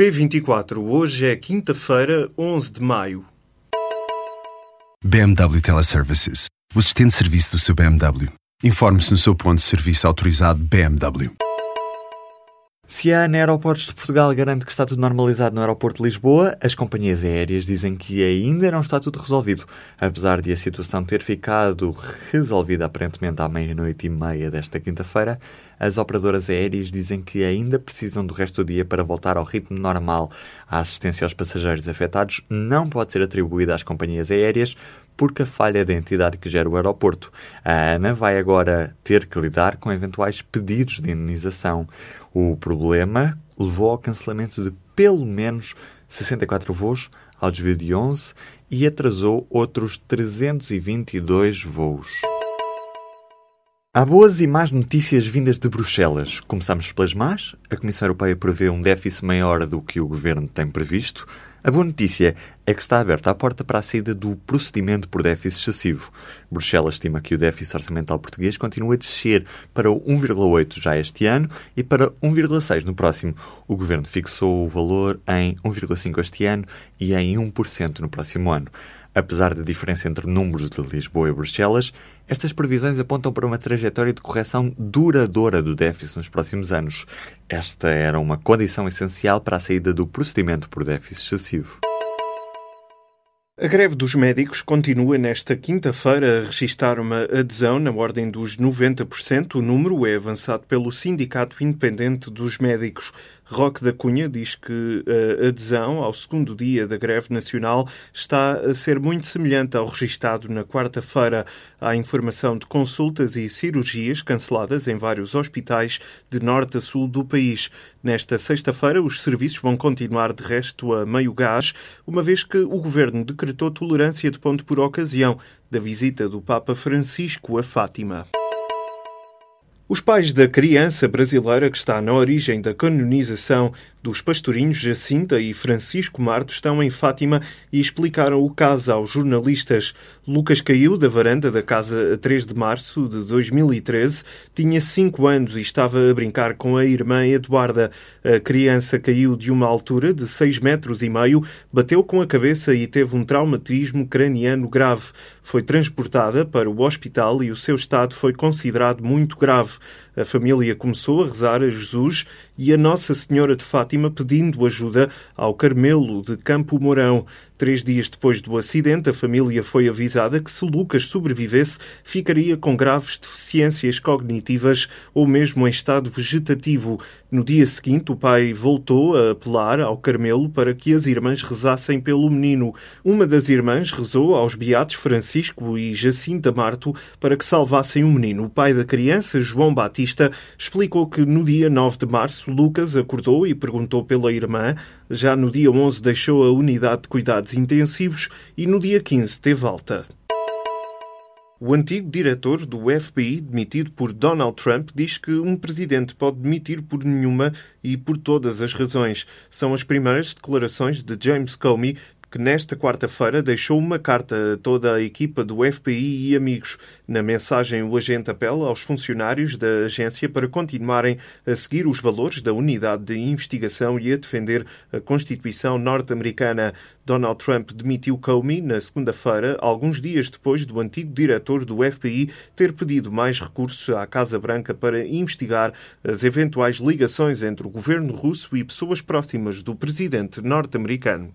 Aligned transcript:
P24, 0.00 0.78
hoje 0.78 1.26
é 1.26 1.36
quinta-feira, 1.36 2.30
11 2.38 2.72
de 2.72 2.80
maio. 2.80 3.22
BMW 5.04 5.60
Teleservices, 5.60 6.46
o 6.74 6.78
assistente 6.78 7.08
de 7.08 7.16
serviço 7.16 7.50
do 7.50 7.58
seu 7.58 7.74
BMW. 7.74 8.32
Informe-se 8.64 9.10
no 9.10 9.18
seu 9.18 9.34
ponto 9.34 9.56
de 9.56 9.62
serviço 9.62 10.06
autorizado 10.06 10.58
BMW. 10.58 11.36
Se 12.92 13.14
a 13.14 13.22
ANA 13.22 13.38
Aeroportos 13.38 13.86
de 13.86 13.94
Portugal 13.94 14.34
garante 14.34 14.66
que 14.66 14.72
está 14.72 14.84
tudo 14.84 15.00
normalizado 15.00 15.54
no 15.54 15.60
aeroporto 15.60 16.02
de 16.02 16.08
Lisboa, 16.08 16.58
as 16.60 16.74
companhias 16.74 17.24
aéreas 17.24 17.64
dizem 17.64 17.96
que 17.96 18.22
ainda 18.22 18.68
não 18.70 18.80
está 18.80 18.98
tudo 18.98 19.20
resolvido, 19.20 19.64
apesar 19.98 20.42
de 20.42 20.52
a 20.52 20.56
situação 20.56 21.04
ter 21.04 21.22
ficado 21.22 21.96
resolvida 22.30 22.84
aparentemente 22.84 23.40
à 23.40 23.48
meia-noite 23.48 24.06
e 24.06 24.10
meia 24.10 24.50
desta 24.50 24.80
quinta-feira. 24.80 25.38
As 25.78 25.96
operadoras 25.96 26.50
aéreas 26.50 26.90
dizem 26.90 27.22
que 27.22 27.42
ainda 27.44 27.78
precisam 27.78 28.26
do 28.26 28.34
resto 28.34 28.62
do 28.62 28.66
dia 28.66 28.84
para 28.84 29.04
voltar 29.04 29.38
ao 29.38 29.44
ritmo 29.44 29.78
normal. 29.78 30.30
A 30.68 30.80
assistência 30.80 31.24
aos 31.24 31.32
passageiros 31.32 31.88
afetados 31.88 32.42
não 32.50 32.90
pode 32.90 33.12
ser 33.12 33.22
atribuída 33.22 33.74
às 33.74 33.84
companhias 33.84 34.30
aéreas 34.30 34.76
porque 35.16 35.42
a 35.42 35.46
falha 35.46 35.84
da 35.84 35.92
entidade 35.92 36.38
que 36.38 36.48
gera 36.48 36.66
o 36.66 36.76
aeroporto. 36.76 37.30
A 37.62 37.92
ANA 37.92 38.14
vai 38.14 38.38
agora 38.38 38.96
ter 39.04 39.26
que 39.26 39.38
lidar 39.38 39.76
com 39.76 39.92
eventuais 39.92 40.40
pedidos 40.40 40.98
de 40.98 41.10
indenização. 41.10 41.86
O 42.32 42.56
problema 42.56 43.38
levou 43.58 43.90
ao 43.90 43.98
cancelamento 43.98 44.62
de 44.62 44.72
pelo 44.94 45.26
menos 45.26 45.74
64 46.08 46.72
voos 46.72 47.10
ao 47.40 47.50
desvio 47.50 47.76
de 47.76 47.94
11 47.94 48.34
e 48.70 48.86
atrasou 48.86 49.46
outros 49.50 49.98
322 49.98 51.64
voos. 51.64 52.20
Há 53.92 54.04
boas 54.04 54.40
e 54.40 54.46
más 54.46 54.70
notícias 54.70 55.26
vindas 55.26 55.58
de 55.58 55.68
Bruxelas. 55.68 56.38
Começamos 56.38 56.92
pelas 56.92 57.12
más. 57.12 57.56
A 57.68 57.76
Comissão 57.76 58.06
Europeia 58.06 58.36
prevê 58.36 58.70
um 58.70 58.80
déficit 58.80 59.24
maior 59.24 59.66
do 59.66 59.82
que 59.82 60.00
o 60.00 60.06
governo 60.06 60.46
tem 60.46 60.70
previsto. 60.70 61.26
A 61.62 61.70
boa 61.70 61.84
notícia 61.84 62.34
é 62.66 62.72
que 62.72 62.80
está 62.80 63.00
aberta 63.00 63.30
a 63.30 63.34
porta 63.34 63.62
para 63.62 63.80
a 63.80 63.82
saída 63.82 64.14
do 64.14 64.34
procedimento 64.34 65.06
por 65.10 65.22
déficit 65.22 65.60
excessivo. 65.60 66.10
Bruxelas 66.50 66.94
estima 66.94 67.20
que 67.20 67.34
o 67.34 67.38
déficit 67.38 67.76
orçamental 67.76 68.18
português 68.18 68.56
continua 68.56 68.94
a 68.94 68.96
descer 68.96 69.44
para 69.74 69.90
1,8 69.90 70.80
já 70.80 70.96
este 70.96 71.26
ano 71.26 71.50
e 71.76 71.82
para 71.82 72.08
1,6 72.22 72.84
no 72.84 72.94
próximo. 72.94 73.34
O 73.68 73.76
governo 73.76 74.06
fixou 74.06 74.64
o 74.64 74.68
valor 74.68 75.20
em 75.28 75.54
1,5 75.56 76.18
este 76.20 76.46
ano 76.46 76.64
e 76.98 77.12
em 77.12 77.36
1% 77.36 77.98
no 77.98 78.08
próximo 78.08 78.50
ano. 78.50 78.68
Apesar 79.14 79.54
da 79.54 79.62
diferença 79.62 80.08
entre 80.08 80.26
números 80.26 80.70
de 80.70 80.80
Lisboa 80.82 81.28
e 81.28 81.32
Bruxelas, 81.32 81.92
estas 82.28 82.52
previsões 82.52 82.98
apontam 82.98 83.32
para 83.32 83.46
uma 83.46 83.58
trajetória 83.58 84.12
de 84.12 84.20
correção 84.20 84.72
duradoura 84.78 85.60
do 85.60 85.74
déficit 85.74 86.16
nos 86.16 86.28
próximos 86.28 86.70
anos. 86.70 87.06
Esta 87.48 87.88
era 87.88 88.20
uma 88.20 88.38
condição 88.38 88.86
essencial 88.86 89.40
para 89.40 89.56
a 89.56 89.60
saída 89.60 89.92
do 89.92 90.06
procedimento 90.06 90.68
por 90.68 90.84
déficit 90.84 91.26
excessivo. 91.26 91.80
A 93.62 93.66
greve 93.66 93.94
dos 93.94 94.14
médicos 94.14 94.62
continua 94.62 95.18
nesta 95.18 95.54
quinta-feira 95.54 96.40
a 96.40 96.44
registrar 96.46 96.98
uma 96.98 97.24
adesão 97.24 97.78
na 97.78 97.90
ordem 97.90 98.30
dos 98.30 98.56
90%. 98.56 99.56
O 99.56 99.60
número 99.60 100.06
é 100.06 100.16
avançado 100.16 100.62
pelo 100.66 100.90
Sindicato 100.90 101.62
Independente 101.62 102.30
dos 102.30 102.56
Médicos. 102.56 103.12
Roque 103.50 103.82
da 103.82 103.92
Cunha 103.92 104.28
diz 104.28 104.54
que 104.54 105.04
a 105.42 105.48
adesão 105.48 106.04
ao 106.04 106.12
segundo 106.12 106.54
dia 106.54 106.86
da 106.86 106.96
greve 106.96 107.34
nacional 107.34 107.88
está 108.14 108.52
a 108.52 108.72
ser 108.72 109.00
muito 109.00 109.26
semelhante 109.26 109.76
ao 109.76 109.86
registado 109.86 110.48
na 110.48 110.62
quarta-feira. 110.62 111.44
Há 111.80 111.96
informação 111.96 112.56
de 112.56 112.64
consultas 112.66 113.34
e 113.34 113.48
cirurgias 113.48 114.22
canceladas 114.22 114.86
em 114.86 114.96
vários 114.96 115.34
hospitais 115.34 115.98
de 116.30 116.38
norte 116.38 116.76
a 116.76 116.80
sul 116.80 117.08
do 117.08 117.24
país. 117.24 117.72
Nesta 118.00 118.38
sexta-feira, 118.38 119.02
os 119.02 119.20
serviços 119.20 119.58
vão 119.58 119.76
continuar 119.76 120.32
de 120.32 120.44
resto 120.44 120.94
a 120.94 121.04
meio 121.04 121.32
gás, 121.34 121.74
uma 122.06 122.22
vez 122.22 122.44
que 122.44 122.58
o 122.58 122.78
governo 122.80 123.24
decretou 123.24 123.68
tolerância 123.68 124.30
de 124.30 124.38
ponto 124.38 124.64
por 124.64 124.78
ocasião 124.78 125.36
da 125.68 125.80
visita 125.80 126.28
do 126.28 126.40
Papa 126.40 126.76
Francisco 126.76 127.58
a 127.58 127.64
Fátima. 127.64 128.28
Os 129.90 130.00
pais 130.00 130.32
da 130.32 130.46
criança 130.46 131.08
brasileira 131.08 131.68
que 131.68 131.76
está 131.76 132.00
na 132.00 132.12
origem 132.12 132.60
da 132.60 132.72
canonização 132.72 133.72
dos 134.02 134.22
pastorinhos 134.22 134.78
Jacinta 134.78 135.38
e 135.38 135.52
Francisco 135.52 136.22
Marto 136.22 136.52
estão 136.52 136.82
em 136.82 136.88
Fátima 136.88 137.42
e 137.70 137.78
explicaram 137.78 138.42
o 138.42 138.50
caso 138.50 138.92
aos 138.92 139.10
jornalistas. 139.10 139.94
Lucas 140.26 140.60
caiu 140.60 140.96
da 140.96 141.08
varanda 141.08 141.50
da 141.50 141.62
casa 141.62 142.14
a 142.14 142.16
3 142.16 142.46
de 142.46 142.54
março 142.54 143.08
de 143.08 143.24
2013, 143.24 144.24
tinha 144.54 144.80
5 144.80 145.26
anos 145.26 145.56
e 145.56 145.60
estava 145.60 146.10
a 146.10 146.14
brincar 146.14 146.54
com 146.54 146.76
a 146.76 146.84
irmã 146.84 147.26
Eduarda. 147.26 147.90
A 148.24 148.40
criança 148.40 148.98
caiu 148.98 149.36
de 149.36 149.50
uma 149.50 149.66
altura 149.66 150.14
de 150.14 150.26
6 150.26 150.60
metros 150.60 151.02
e 151.02 151.10
meio, 151.10 151.44
bateu 151.70 152.02
com 152.02 152.22
a 152.22 152.26
cabeça 152.26 152.74
e 152.74 152.86
teve 152.86 153.14
um 153.16 153.24
traumatismo 153.24 154.06
craniano 154.06 154.68
grave. 154.68 155.08
Foi 155.42 155.62
transportada 155.62 156.46
para 156.46 156.70
o 156.70 156.80
hospital 156.80 157.42
e 157.42 157.50
o 157.50 157.56
seu 157.56 157.74
estado 157.74 158.14
foi 158.14 158.32
considerado 158.32 159.02
muito 159.02 159.36
grave. 159.36 159.72
A 160.16 160.24
família 160.24 160.74
começou 160.74 161.22
a 161.22 161.26
rezar 161.26 161.62
a 161.62 161.70
Jesus 161.70 162.26
e 162.56 162.72
a 162.72 162.76
Nossa 162.76 163.14
Senhora 163.14 163.56
de 163.56 163.64
Fátima 163.64 163.89
pedindo 164.10 164.66
ajuda 164.66 165.10
ao 165.36 165.54
Carmelo 165.54 166.22
de 166.22 166.36
Campo 166.36 166.78
Mourão. 166.78 167.26
Três 167.60 167.84
dias 167.84 168.08
depois 168.08 168.40
do 168.40 168.56
acidente, 168.56 169.10
a 169.10 169.12
família 169.12 169.62
foi 169.62 169.86
avisada 169.86 170.40
que 170.40 170.50
se 170.50 170.64
Lucas 170.64 171.04
sobrevivesse, 171.08 171.78
ficaria 172.02 172.56
com 172.56 172.74
graves 172.74 173.18
deficiências 173.18 173.98
cognitivas 173.98 174.88
ou 175.12 175.26
mesmo 175.26 175.68
em 175.68 175.70
estado 175.70 176.08
vegetativo. 176.08 176.98
No 177.30 177.44
dia 177.44 177.66
seguinte, 177.66 178.10
o 178.10 178.16
pai 178.16 178.54
voltou 178.54 179.14
a 179.14 179.32
apelar 179.32 179.78
ao 179.78 179.98
Carmelo 179.98 180.48
para 180.48 180.74
que 180.74 180.94
as 180.94 181.06
irmãs 181.06 181.42
rezassem 181.42 182.00
pelo 182.00 182.30
menino. 182.30 182.74
Uma 183.04 183.26
das 183.26 183.50
irmãs 183.50 183.92
rezou 183.92 184.34
aos 184.34 184.54
beatos 184.54 184.96
Francisco 184.96 185.76
e 185.76 185.94
Jacinta 185.94 186.50
Marto 186.50 186.92
para 187.20 187.36
que 187.36 187.44
salvassem 187.44 188.02
o 188.02 188.10
menino. 188.10 188.44
O 188.44 188.50
pai 188.50 188.72
da 188.72 188.86
criança, 188.86 189.40
João 189.42 189.72
Batista, 189.72 190.32
explicou 190.58 191.06
que 191.06 191.20
no 191.26 191.44
dia 191.44 191.68
9 191.68 191.98
de 191.98 192.06
março, 192.06 192.50
Lucas 192.50 192.96
acordou 192.96 193.46
e 193.46 193.54
perguntou 193.54 194.02
pela 194.02 194.32
irmã. 194.32 194.74
Já 195.08 195.36
no 195.36 195.50
dia 195.50 195.70
11 195.70 196.02
deixou 196.02 196.42
a 196.42 196.50
unidade 196.50 197.02
de 197.02 197.08
cuidados 197.08 197.49
intensivos 197.54 198.28
e 198.56 198.66
no 198.66 198.78
dia 198.78 199.00
15 199.00 199.40
teve 199.40 199.66
alta. 199.66 200.06
O 201.62 201.74
antigo 201.74 202.10
diretor 202.10 202.64
do 202.64 202.86
FBI, 202.98 203.38
demitido 203.38 203.92
por 203.92 204.14
Donald 204.14 204.56
Trump, 204.56 204.88
diz 204.94 205.18
que 205.18 205.32
um 205.32 205.54
presidente 205.54 206.14
pode 206.14 206.38
demitir 206.38 206.80
por 206.80 207.04
nenhuma 207.04 207.52
e 207.84 207.98
por 207.98 208.16
todas 208.16 208.62
as 208.62 208.72
razões. 208.72 209.26
São 209.50 209.74
as 209.74 209.84
primeiras 209.84 210.32
declarações 210.32 211.02
de 211.02 211.18
James 211.20 211.56
Comey, 211.56 211.98
que 212.30 212.38
nesta 212.38 212.76
quarta-feira 212.76 213.42
deixou 213.42 213.76
uma 213.76 213.98
carta 213.98 214.54
a 214.54 214.56
toda 214.56 214.94
a 214.94 215.02
equipa 215.02 215.44
do 215.44 215.58
FBI 215.70 216.30
e 216.30 216.36
amigos. 216.36 216.78
Na 217.06 217.22
mensagem, 217.22 217.82
o 217.82 217.96
agente 217.96 218.30
apela 218.30 218.68
aos 218.68 218.80
funcionários 218.80 219.56
da 219.56 219.84
agência 219.86 220.28
para 220.28 220.46
continuarem 220.46 221.18
a 221.44 221.56
seguir 221.56 221.86
os 221.86 222.00
valores 222.00 222.40
da 222.40 222.52
unidade 222.52 223.04
de 223.04 223.18
investigação 223.18 223.98
e 223.98 224.12
a 224.12 224.16
defender 224.16 224.64
a 224.92 225.00
Constituição 225.00 225.76
norte-americana. 225.76 226.72
Donald 227.04 227.44
Trump 227.44 227.72
demitiu 227.72 228.16
Comey 228.16 228.60
na 228.60 228.80
segunda-feira, 228.80 229.58
alguns 229.60 230.00
dias 230.00 230.30
depois 230.30 230.64
do 230.64 230.78
antigo 230.78 231.12
diretor 231.12 231.64
do 231.64 231.78
FBI 231.90 232.30
ter 232.54 232.72
pedido 232.72 233.10
mais 233.10 233.40
recursos 233.40 233.92
à 233.92 234.06
Casa 234.06 234.38
Branca 234.38 234.72
para 234.72 235.04
investigar 235.04 235.72
as 236.04 236.22
eventuais 236.22 236.76
ligações 236.76 237.42
entre 237.42 237.66
o 237.66 237.70
governo 237.70 238.14
russo 238.14 238.56
e 238.56 238.62
pessoas 238.62 239.02
próximas 239.02 239.62
do 239.62 239.74
presidente 239.74 240.40
norte-americano. 240.40 241.34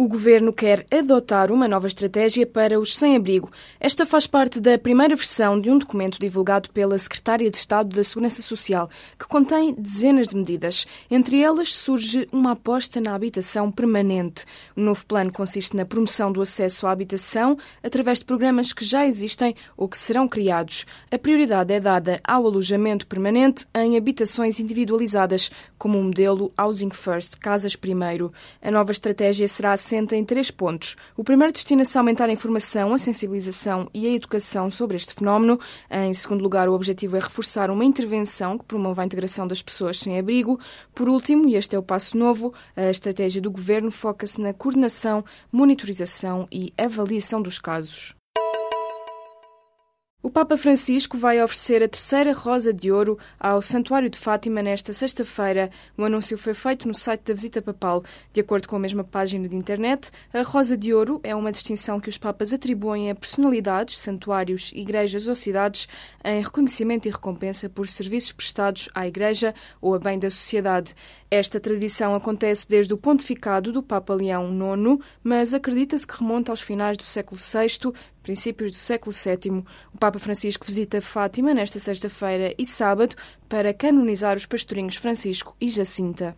O 0.00 0.06
governo 0.06 0.52
quer 0.52 0.86
adotar 0.92 1.50
uma 1.50 1.66
nova 1.66 1.88
estratégia 1.88 2.46
para 2.46 2.78
os 2.78 2.96
sem-abrigo. 2.96 3.50
Esta 3.80 4.06
faz 4.06 4.28
parte 4.28 4.60
da 4.60 4.78
primeira 4.78 5.16
versão 5.16 5.60
de 5.60 5.68
um 5.72 5.76
documento 5.76 6.20
divulgado 6.20 6.70
pela 6.70 6.96
Secretária 6.96 7.50
de 7.50 7.56
Estado 7.56 7.96
da 7.96 8.04
Segurança 8.04 8.40
Social, 8.40 8.88
que 9.18 9.26
contém 9.26 9.74
dezenas 9.74 10.28
de 10.28 10.36
medidas. 10.36 10.86
Entre 11.10 11.42
elas 11.42 11.74
surge 11.74 12.28
uma 12.30 12.52
aposta 12.52 13.00
na 13.00 13.12
habitação 13.12 13.72
permanente. 13.72 14.44
O 14.76 14.80
novo 14.80 15.04
plano 15.04 15.32
consiste 15.32 15.76
na 15.76 15.84
promoção 15.84 16.30
do 16.30 16.40
acesso 16.40 16.86
à 16.86 16.92
habitação 16.92 17.58
através 17.82 18.20
de 18.20 18.24
programas 18.24 18.72
que 18.72 18.84
já 18.84 19.04
existem 19.04 19.52
ou 19.76 19.88
que 19.88 19.98
serão 19.98 20.28
criados. 20.28 20.86
A 21.10 21.18
prioridade 21.18 21.74
é 21.74 21.80
dada 21.80 22.20
ao 22.22 22.46
alojamento 22.46 23.04
permanente 23.04 23.66
em 23.74 23.96
habitações 23.96 24.60
individualizadas, 24.60 25.50
como 25.76 25.98
o 25.98 26.04
modelo 26.04 26.52
Housing 26.56 26.90
First, 26.90 27.38
Casas 27.40 27.74
Primeiro. 27.74 28.32
A 28.62 28.70
nova 28.70 28.92
estratégia 28.92 29.48
será 29.48 29.76
assenta 29.88 30.14
em 30.14 30.24
três 30.24 30.50
pontos. 30.50 30.96
O 31.16 31.24
primeiro 31.24 31.50
destina-se 31.50 31.96
a 31.96 32.00
aumentar 32.02 32.28
a 32.28 32.32
informação, 32.32 32.92
a 32.92 32.98
sensibilização 32.98 33.88
e 33.94 34.06
a 34.06 34.10
educação 34.10 34.70
sobre 34.70 34.96
este 34.96 35.14
fenómeno. 35.14 35.58
Em 35.90 36.12
segundo 36.12 36.42
lugar, 36.42 36.68
o 36.68 36.74
objetivo 36.74 37.16
é 37.16 37.20
reforçar 37.20 37.70
uma 37.70 37.84
intervenção 37.84 38.58
que 38.58 38.66
promova 38.66 39.00
a 39.00 39.04
integração 39.06 39.46
das 39.46 39.62
pessoas 39.62 39.98
sem 39.98 40.18
abrigo. 40.18 40.60
Por 40.94 41.08
último, 41.08 41.48
e 41.48 41.54
este 41.54 41.74
é 41.74 41.78
o 41.78 41.82
passo 41.82 42.18
novo, 42.18 42.52
a 42.76 42.90
estratégia 42.90 43.40
do 43.40 43.50
governo 43.50 43.90
foca-se 43.90 44.38
na 44.38 44.52
coordenação, 44.52 45.24
monitorização 45.50 46.46
e 46.52 46.70
avaliação 46.76 47.40
dos 47.40 47.58
casos. 47.58 48.17
O 50.20 50.28
Papa 50.28 50.56
Francisco 50.56 51.16
vai 51.16 51.40
oferecer 51.40 51.80
a 51.80 51.86
terceira 51.86 52.32
Rosa 52.32 52.72
de 52.72 52.90
Ouro 52.90 53.16
ao 53.38 53.62
Santuário 53.62 54.10
de 54.10 54.18
Fátima 54.18 54.60
nesta 54.60 54.92
sexta-feira. 54.92 55.70
O 55.96 56.02
anúncio 56.02 56.36
foi 56.36 56.54
feito 56.54 56.88
no 56.88 56.94
site 56.94 57.22
da 57.22 57.34
Visita 57.34 57.62
Papal. 57.62 58.02
De 58.32 58.40
acordo 58.40 58.66
com 58.66 58.74
a 58.74 58.80
mesma 58.80 59.04
página 59.04 59.48
de 59.48 59.54
internet, 59.54 60.10
a 60.34 60.42
Rosa 60.42 60.76
de 60.76 60.92
Ouro 60.92 61.20
é 61.22 61.36
uma 61.36 61.52
distinção 61.52 62.00
que 62.00 62.08
os 62.08 62.18
Papas 62.18 62.52
atribuem 62.52 63.12
a 63.12 63.14
personalidades, 63.14 63.96
santuários, 64.00 64.72
igrejas 64.74 65.28
ou 65.28 65.36
cidades 65.36 65.86
em 66.24 66.42
reconhecimento 66.42 67.06
e 67.06 67.12
recompensa 67.12 67.68
por 67.68 67.88
serviços 67.88 68.32
prestados 68.32 68.88
à 68.96 69.06
Igreja 69.06 69.54
ou 69.80 69.94
a 69.94 70.00
bem 70.00 70.18
da 70.18 70.30
sociedade. 70.30 70.96
Esta 71.30 71.60
tradição 71.60 72.14
acontece 72.16 72.66
desde 72.66 72.92
o 72.92 72.98
pontificado 72.98 73.70
do 73.70 73.84
Papa 73.84 74.14
Leão 74.14 74.50
IX, 74.50 75.00
mas 75.22 75.54
acredita-se 75.54 76.06
que 76.06 76.18
remonta 76.18 76.50
aos 76.50 76.60
finais 76.60 76.96
do 76.96 77.04
século 77.04 77.38
VI, 77.38 77.92
princípios 78.22 78.72
do 78.72 78.76
século 78.78 79.14
VII. 79.14 79.64
O 79.92 79.98
Papa 79.98 80.18
Francisco 80.18 80.66
visita 80.66 81.00
Fátima 81.00 81.54
nesta 81.54 81.78
sexta-feira 81.78 82.54
e 82.58 82.64
sábado 82.64 83.16
para 83.48 83.74
canonizar 83.74 84.36
os 84.36 84.46
pastorinhos 84.46 84.96
Francisco 84.96 85.56
e 85.60 85.68
Jacinta. 85.68 86.36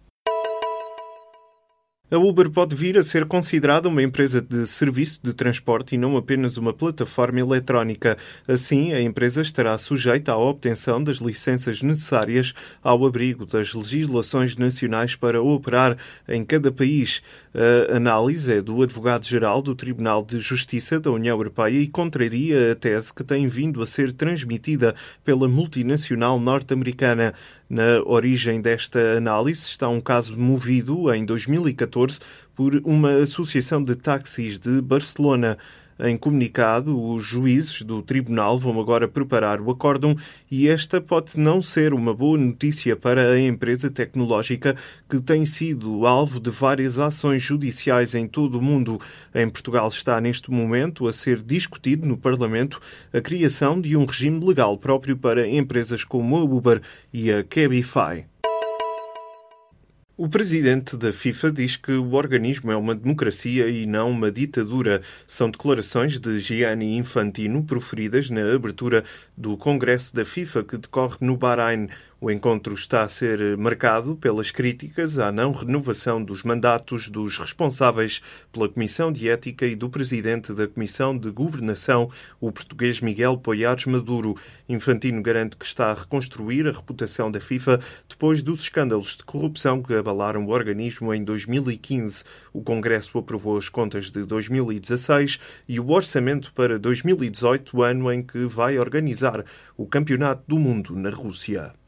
A 2.12 2.18
Uber 2.18 2.50
pode 2.50 2.74
vir 2.74 2.98
a 2.98 3.04
ser 3.04 3.24
considerada 3.24 3.88
uma 3.88 4.02
empresa 4.02 4.42
de 4.42 4.66
serviço 4.66 5.20
de 5.22 5.32
transporte 5.32 5.94
e 5.94 5.98
não 5.98 6.16
apenas 6.16 6.56
uma 6.56 6.72
plataforma 6.72 7.38
eletrónica. 7.38 8.18
Assim, 8.48 8.92
a 8.92 9.00
empresa 9.00 9.42
estará 9.42 9.78
sujeita 9.78 10.32
à 10.32 10.36
obtenção 10.36 11.00
das 11.04 11.18
licenças 11.18 11.82
necessárias 11.82 12.52
ao 12.82 13.06
abrigo 13.06 13.46
das 13.46 13.72
legislações 13.72 14.56
nacionais 14.56 15.14
para 15.14 15.40
operar 15.40 15.96
em 16.28 16.44
cada 16.44 16.72
país. 16.72 17.22
A 17.54 17.96
análise 17.96 18.54
é 18.54 18.60
do 18.60 18.82
advogado-geral 18.82 19.62
do 19.62 19.76
Tribunal 19.76 20.24
de 20.24 20.40
Justiça 20.40 20.98
da 20.98 21.12
União 21.12 21.36
Europeia 21.36 21.78
e 21.78 21.86
contraria 21.86 22.72
a 22.72 22.74
tese 22.74 23.14
que 23.14 23.22
tem 23.22 23.46
vindo 23.46 23.80
a 23.82 23.86
ser 23.86 24.12
transmitida 24.12 24.96
pela 25.24 25.46
multinacional 25.46 26.40
norte-americana. 26.40 27.34
Na 27.68 28.02
origem 28.04 28.60
desta 28.60 28.98
análise 29.16 29.64
está 29.64 29.88
um 29.88 30.00
caso 30.00 30.36
movido 30.36 31.14
em 31.14 31.24
2014 31.24 31.99
por 32.54 32.80
uma 32.84 33.16
associação 33.16 33.82
de 33.82 33.94
táxis 33.94 34.58
de 34.58 34.80
Barcelona. 34.80 35.58
Em 36.02 36.16
comunicado, 36.16 36.98
os 36.98 37.22
juízes 37.22 37.82
do 37.82 38.02
tribunal 38.02 38.58
vão 38.58 38.80
agora 38.80 39.06
preparar 39.06 39.60
o 39.60 39.70
acórdão 39.70 40.16
e 40.50 40.66
esta 40.66 40.98
pode 40.98 41.38
não 41.38 41.60
ser 41.60 41.92
uma 41.92 42.14
boa 42.14 42.38
notícia 42.38 42.96
para 42.96 43.32
a 43.32 43.40
empresa 43.40 43.90
tecnológica 43.90 44.76
que 45.08 45.20
tem 45.20 45.44
sido 45.44 46.06
alvo 46.06 46.40
de 46.40 46.50
várias 46.50 46.98
ações 46.98 47.42
judiciais 47.42 48.14
em 48.14 48.26
todo 48.26 48.58
o 48.58 48.62
mundo. 48.62 48.98
Em 49.34 49.48
Portugal 49.48 49.88
está 49.88 50.18
neste 50.22 50.50
momento 50.50 51.06
a 51.06 51.12
ser 51.12 51.42
discutido 51.42 52.06
no 52.06 52.16
Parlamento 52.16 52.80
a 53.12 53.20
criação 53.20 53.78
de 53.78 53.94
um 53.94 54.06
regime 54.06 54.42
legal 54.42 54.78
próprio 54.78 55.18
para 55.18 55.46
empresas 55.46 56.02
como 56.02 56.36
a 56.36 56.42
Uber 56.42 56.80
e 57.12 57.30
a 57.30 57.44
Cabify. 57.44 58.24
O 60.22 60.28
presidente 60.28 60.98
da 60.98 61.10
FIFA 61.10 61.50
diz 61.50 61.78
que 61.78 61.92
o 61.92 62.12
organismo 62.12 62.70
é 62.70 62.76
uma 62.76 62.94
democracia 62.94 63.70
e 63.70 63.86
não 63.86 64.10
uma 64.10 64.30
ditadura. 64.30 65.00
São 65.26 65.50
declarações 65.50 66.20
de 66.20 66.38
Gianni 66.38 66.98
Infantino 66.98 67.64
proferidas 67.64 68.28
na 68.28 68.42
abertura 68.54 69.02
do 69.34 69.56
Congresso 69.56 70.14
da 70.14 70.22
FIFA 70.22 70.62
que 70.64 70.76
decorre 70.76 71.16
no 71.22 71.38
Bahrein. 71.38 71.88
O 72.22 72.30
encontro 72.30 72.74
está 72.74 73.02
a 73.02 73.08
ser 73.08 73.56
marcado 73.56 74.14
pelas 74.14 74.50
críticas 74.50 75.18
à 75.18 75.32
não 75.32 75.52
renovação 75.52 76.22
dos 76.22 76.42
mandatos 76.42 77.08
dos 77.08 77.38
responsáveis 77.38 78.20
pela 78.52 78.68
Comissão 78.68 79.10
de 79.10 79.26
Ética 79.26 79.66
e 79.66 79.74
do 79.74 79.88
presidente 79.88 80.52
da 80.52 80.68
Comissão 80.68 81.16
de 81.16 81.30
Governação, 81.30 82.10
o 82.38 82.52
português 82.52 83.00
Miguel 83.00 83.38
Poiares 83.38 83.86
Maduro. 83.86 84.36
Infantino 84.68 85.22
garante 85.22 85.56
que 85.56 85.64
está 85.64 85.92
a 85.92 85.94
reconstruir 85.94 86.68
a 86.68 86.72
reputação 86.72 87.30
da 87.30 87.40
FIFA 87.40 87.80
depois 88.06 88.42
dos 88.42 88.60
escândalos 88.60 89.16
de 89.16 89.24
corrupção 89.24 89.82
que 89.82 89.94
abalaram 89.94 90.44
o 90.44 90.50
organismo 90.50 91.14
em 91.14 91.24
2015. 91.24 92.24
O 92.52 92.60
Congresso 92.60 93.16
aprovou 93.16 93.56
as 93.56 93.70
contas 93.70 94.10
de 94.10 94.26
2016 94.26 95.40
e 95.66 95.80
o 95.80 95.88
orçamento 95.90 96.52
para 96.52 96.78
2018, 96.78 97.82
ano 97.82 98.12
em 98.12 98.22
que 98.22 98.44
vai 98.44 98.78
organizar 98.78 99.42
o 99.74 99.86
Campeonato 99.86 100.42
do 100.46 100.58
Mundo 100.58 100.94
na 100.94 101.08
Rússia. 101.08 101.79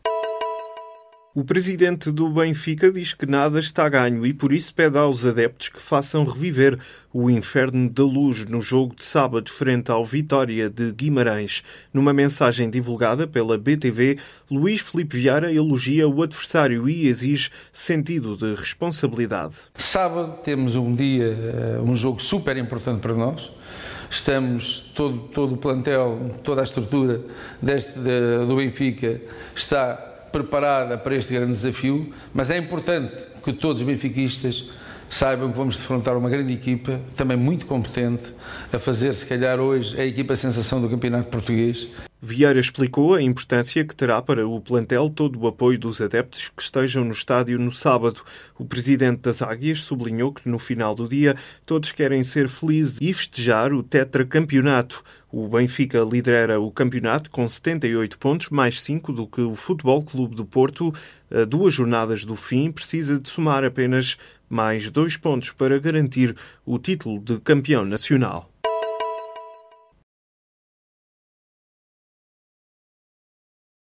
O 1.35 1.43
presidente 1.43 2.11
do 2.11 2.29
Benfica 2.29 2.93
diz 2.93 3.15
que 3.15 3.25
nada 3.25 3.59
está 3.59 3.89
ganho 3.89 4.27
e 4.27 4.35
por 4.35 4.53
isso 4.53 4.75
pede 4.75 4.99
aos 4.99 5.25
adeptos 5.25 5.71
que 5.71 5.81
façam 5.81 6.25
reviver 6.25 6.79
o 7.11 7.31
inferno 7.31 7.89
da 7.89 8.03
luz 8.03 8.45
no 8.45 8.61
jogo 8.61 8.95
de 8.95 9.03
sábado 9.03 9.51
frente 9.51 9.91
ao 9.91 10.05
Vitória 10.05 10.69
de 10.69 10.93
Guimarães. 10.93 11.63
Numa 11.91 12.13
mensagem 12.13 12.69
divulgada 12.69 13.27
pela 13.27 13.57
BTV, 13.57 14.19
Luís 14.51 14.83
Felipe 14.83 15.17
Vieira 15.17 15.51
elogia 15.51 16.07
o 16.07 16.23
adversário 16.23 16.87
e 16.87 17.09
exige 17.09 17.49
sentido 17.73 18.37
de 18.37 18.55
responsabilidade. 18.55 19.55
Sábado 19.75 20.37
temos 20.45 20.77
um 20.77 20.95
dia, 20.95 21.25
eh, 21.25 21.81
um 21.83 21.97
jogo 21.97 22.21
super 22.21 22.59
importante 22.59 23.01
para 23.01 23.15
nós. 23.15 23.51
Estamos, 24.11 24.93
todo, 24.95 25.21
todo 25.29 25.55
o 25.55 25.57
plantel, 25.57 26.31
toda 26.45 26.61
a 26.61 26.65
estrutura 26.65 27.23
deste, 27.63 27.99
de, 27.99 28.45
do 28.47 28.57
Benfica 28.57 29.19
está 29.57 30.12
preparada 30.33 30.97
para 30.97 31.15
este 31.15 31.35
grande 31.35 31.53
desafio, 31.53 32.11
mas 32.33 32.51
é 32.51 32.57
importante 32.57 33.15
que 33.45 33.53
todos 33.53 33.83
os 33.83 33.87
benfiquistas 33.87 34.71
saibam 35.09 35.53
que 35.53 35.59
vamos 35.59 35.77
defrontar 35.77 36.17
uma 36.17 36.31
grande 36.31 36.55
equipa, 36.55 36.99
também 37.15 37.37
muito 37.37 37.67
competente, 37.67 38.33
a 38.73 38.79
fazer, 38.79 39.15
se 39.15 39.27
calhar, 39.27 39.61
hoje 39.61 40.01
a 40.01 40.05
equipa 40.05 40.35
sensação 40.35 40.81
do 40.81 40.89
Campeonato 40.89 41.29
Português. 41.29 41.87
Vieira 42.25 42.61
explicou 42.61 43.15
a 43.15 43.21
importância 43.21 43.85
que 43.85 43.97
terá 43.97 44.23
para 44.23 44.47
o 44.47 44.61
plantel 44.61 45.11
todo 45.11 45.41
o 45.41 45.49
apoio 45.49 45.77
dos 45.77 46.01
adeptos 46.01 46.53
que 46.57 46.63
estejam 46.63 47.05
no 47.05 47.11
estádio 47.11 47.59
no 47.59 47.73
sábado. 47.73 48.23
O 48.57 48.65
presidente 48.65 49.23
das 49.23 49.43
Águias 49.43 49.81
sublinhou 49.81 50.33
que 50.33 50.49
no 50.49 50.57
final 50.57 50.95
do 50.95 51.09
dia 51.09 51.35
todos 51.67 51.91
querem 51.91 52.23
ser 52.23 52.49
felizes 52.49 52.97
e 53.01 53.13
festejar 53.13 53.73
o 53.73 53.83
tetracampeonato. 53.83 55.03
O 55.33 55.49
Benfica 55.49 55.99
lidera 56.09 56.61
o 56.61 56.71
campeonato 56.71 57.29
com 57.29 57.49
78 57.49 58.17
pontos, 58.19 58.51
mais 58.51 58.81
5 58.81 59.13
do 59.13 59.27
que 59.27 59.41
o 59.41 59.57
Futebol 59.57 60.01
Clube 60.05 60.37
do 60.37 60.47
Porto. 60.47 60.95
A 61.29 61.45
duas 61.45 61.75
jornadas 61.75 62.25
do 62.25 62.37
fim, 62.37 62.71
precisa 62.71 63.19
de 63.19 63.29
somar 63.29 63.65
apenas 63.65 64.17
mais 64.49 64.89
dois 64.93 65.17
pontos 65.17 65.51
para 65.51 65.77
garantir 65.81 66.37
o 66.65 66.79
título 66.79 67.19
de 67.19 67.41
campeão 67.41 67.85
nacional. 67.85 68.52